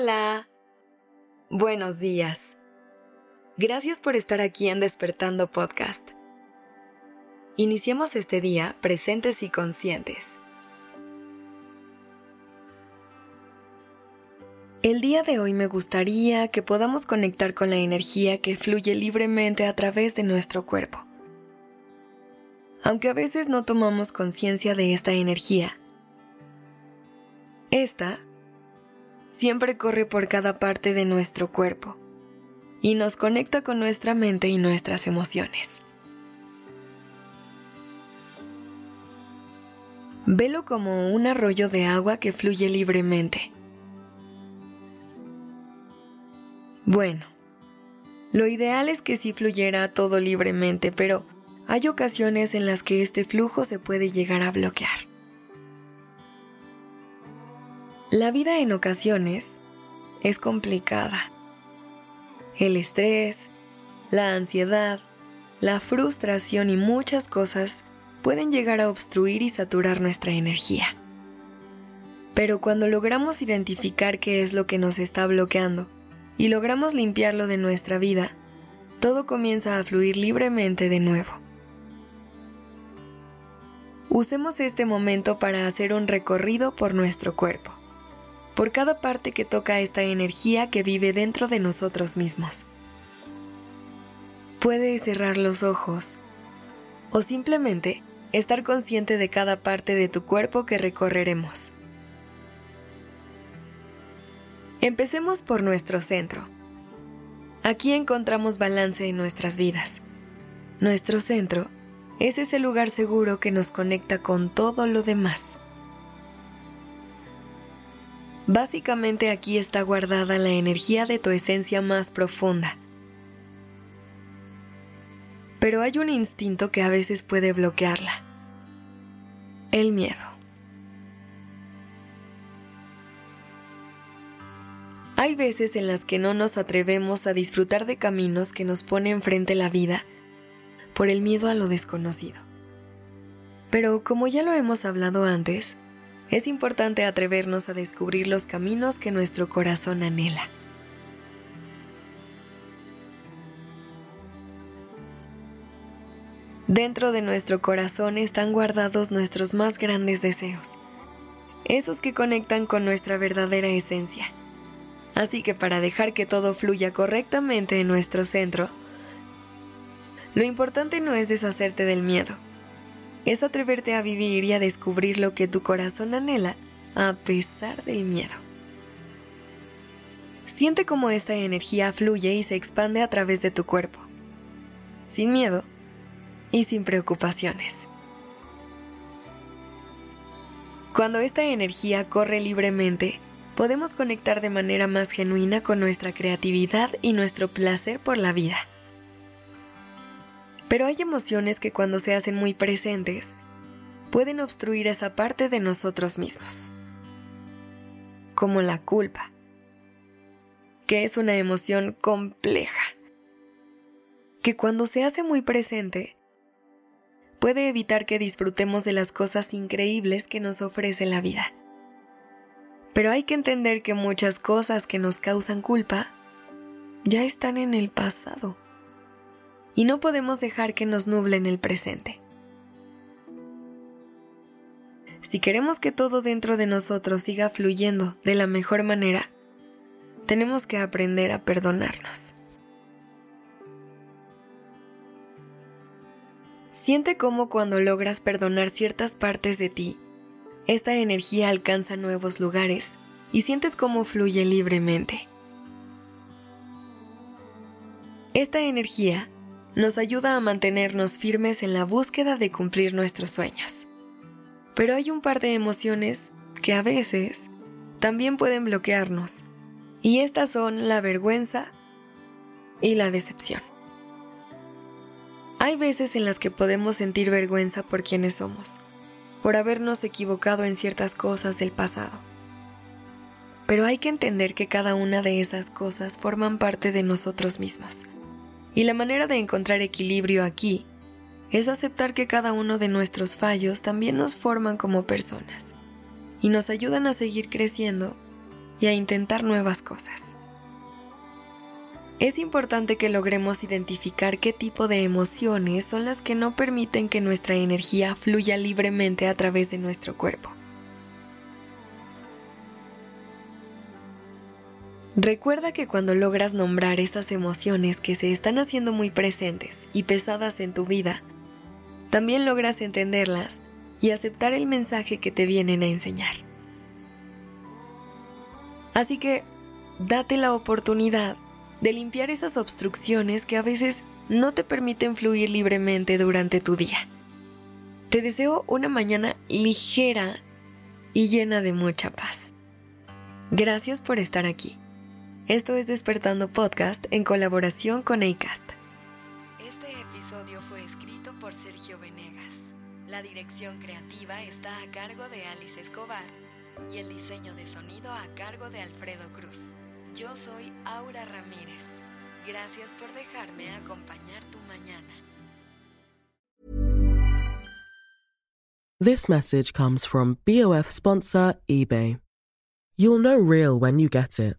[0.00, 0.48] Hola.
[1.50, 2.56] Buenos días.
[3.56, 6.10] Gracias por estar aquí en Despertando Podcast.
[7.56, 10.38] Iniciemos este día presentes y conscientes.
[14.84, 19.66] El día de hoy me gustaría que podamos conectar con la energía que fluye libremente
[19.66, 21.04] a través de nuestro cuerpo.
[22.84, 25.76] Aunque a veces no tomamos conciencia de esta energía,
[27.72, 28.20] esta
[29.38, 31.96] siempre corre por cada parte de nuestro cuerpo
[32.80, 35.82] y nos conecta con nuestra mente y nuestras emociones.
[40.26, 43.52] Velo como un arroyo de agua que fluye libremente
[46.90, 47.26] Bueno,
[48.32, 51.26] lo ideal es que sí fluyera todo libremente, pero
[51.66, 55.07] hay ocasiones en las que este flujo se puede llegar a bloquear.
[58.10, 59.60] La vida en ocasiones
[60.22, 61.30] es complicada.
[62.56, 63.50] El estrés,
[64.10, 65.00] la ansiedad,
[65.60, 67.84] la frustración y muchas cosas
[68.22, 70.86] pueden llegar a obstruir y saturar nuestra energía.
[72.32, 75.86] Pero cuando logramos identificar qué es lo que nos está bloqueando
[76.38, 78.30] y logramos limpiarlo de nuestra vida,
[79.00, 81.32] todo comienza a fluir libremente de nuevo.
[84.08, 87.77] Usemos este momento para hacer un recorrido por nuestro cuerpo,
[88.58, 92.64] por cada parte que toca esta energía que vive dentro de nosotros mismos.
[94.58, 96.16] Puedes cerrar los ojos
[97.12, 101.70] o simplemente estar consciente de cada parte de tu cuerpo que recorreremos.
[104.80, 106.42] Empecemos por nuestro centro.
[107.62, 110.00] Aquí encontramos balance en nuestras vidas.
[110.80, 111.68] Nuestro centro
[112.18, 115.57] es ese lugar seguro que nos conecta con todo lo demás.
[118.48, 122.78] Básicamente aquí está guardada la energía de tu esencia más profunda.
[125.60, 128.10] Pero hay un instinto que a veces puede bloquearla.
[129.70, 130.16] El miedo.
[135.16, 139.10] Hay veces en las que no nos atrevemos a disfrutar de caminos que nos pone
[139.10, 140.06] enfrente la vida
[140.94, 142.40] por el miedo a lo desconocido.
[143.70, 145.76] Pero como ya lo hemos hablado antes,
[146.30, 150.48] es importante atrevernos a descubrir los caminos que nuestro corazón anhela.
[156.66, 160.76] Dentro de nuestro corazón están guardados nuestros más grandes deseos,
[161.64, 164.26] esos que conectan con nuestra verdadera esencia
[165.18, 168.70] Así que para dejar que todo fluya correctamente en nuestro centro,
[170.34, 172.36] lo importante no es deshacerte del miedo,
[173.24, 176.56] es atreverte a vivir y a descubrir lo que tu corazón anhela
[176.94, 178.34] a pesar del miedo.
[180.46, 184.00] Siente cómo esta energía fluye y se expande a través de tu cuerpo,
[185.06, 185.64] sin miedo
[186.50, 187.86] y sin preocupaciones.
[190.94, 193.20] Cuando esta energía corre libremente,
[193.54, 198.56] podemos conectar de manera más genuina con nuestra creatividad y nuestro placer por la vida.
[200.68, 203.34] Pero hay emociones que cuando se hacen muy presentes,
[204.10, 206.70] pueden obstruir esa parte de nosotros mismos,
[208.34, 209.32] como la culpa,
[210.86, 212.96] que es una emoción compleja,
[214.42, 216.16] que cuando se hace muy presente,
[217.38, 221.52] puede evitar que disfrutemos de las cosas increíbles que nos ofrece la vida.
[222.92, 226.10] Pero hay que entender que muchas cosas que nos causan culpa
[227.04, 228.56] ya están en el pasado
[229.78, 232.18] y no podemos dejar que nos nublen el presente.
[235.20, 239.30] Si queremos que todo dentro de nosotros siga fluyendo de la mejor manera,
[240.26, 242.34] tenemos que aprender a perdonarnos.
[246.70, 249.96] Siente cómo cuando logras perdonar ciertas partes de ti,
[250.66, 252.96] esta energía alcanza nuevos lugares
[253.30, 255.28] y sientes cómo fluye libremente.
[258.34, 259.28] Esta energía
[259.78, 263.86] nos ayuda a mantenernos firmes en la búsqueda de cumplir nuestros sueños.
[264.74, 267.48] Pero hay un par de emociones que a veces
[268.00, 269.44] también pueden bloquearnos,
[270.02, 271.70] y estas son la vergüenza
[272.80, 273.62] y la decepción.
[275.60, 278.78] Hay veces en las que podemos sentir vergüenza por quienes somos,
[279.44, 282.18] por habernos equivocado en ciertas cosas del pasado.
[283.66, 288.08] Pero hay que entender que cada una de esas cosas forman parte de nosotros mismos.
[288.78, 290.86] Y la manera de encontrar equilibrio aquí
[291.50, 295.74] es aceptar que cada uno de nuestros fallos también nos forman como personas
[296.40, 298.16] y nos ayudan a seguir creciendo
[298.78, 300.36] y a intentar nuevas cosas.
[302.20, 307.20] Es importante que logremos identificar qué tipo de emociones son las que no permiten que
[307.20, 310.52] nuestra energía fluya libremente a través de nuestro cuerpo.
[315.20, 320.60] Recuerda que cuando logras nombrar esas emociones que se están haciendo muy presentes y pesadas
[320.60, 321.24] en tu vida,
[322.08, 323.60] también logras entenderlas
[324.00, 326.36] y aceptar el mensaje que te vienen a enseñar.
[328.94, 329.42] Así que,
[329.98, 331.36] date la oportunidad
[331.80, 337.08] de limpiar esas obstrucciones que a veces no te permiten fluir libremente durante tu día.
[338.08, 340.36] Te deseo una mañana ligera
[341.12, 342.54] y llena de mucha paz.
[343.50, 344.78] Gracias por estar aquí.
[345.48, 348.72] Esto es Despertando Podcast en colaboración con ACAST.
[349.66, 352.74] Este episodio fue escrito por Sergio Venegas.
[353.06, 356.26] La dirección creativa está a cargo de Alice Escobar
[356.92, 359.72] y el diseño de sonido a cargo de Alfredo Cruz.
[360.14, 362.02] Yo soy Aura Ramírez.
[362.46, 365.14] Gracias por dejarme acompañar tu mañana.
[369.00, 372.20] This message comes from BOF sponsor eBay.
[372.98, 374.58] You'll know real when you get it.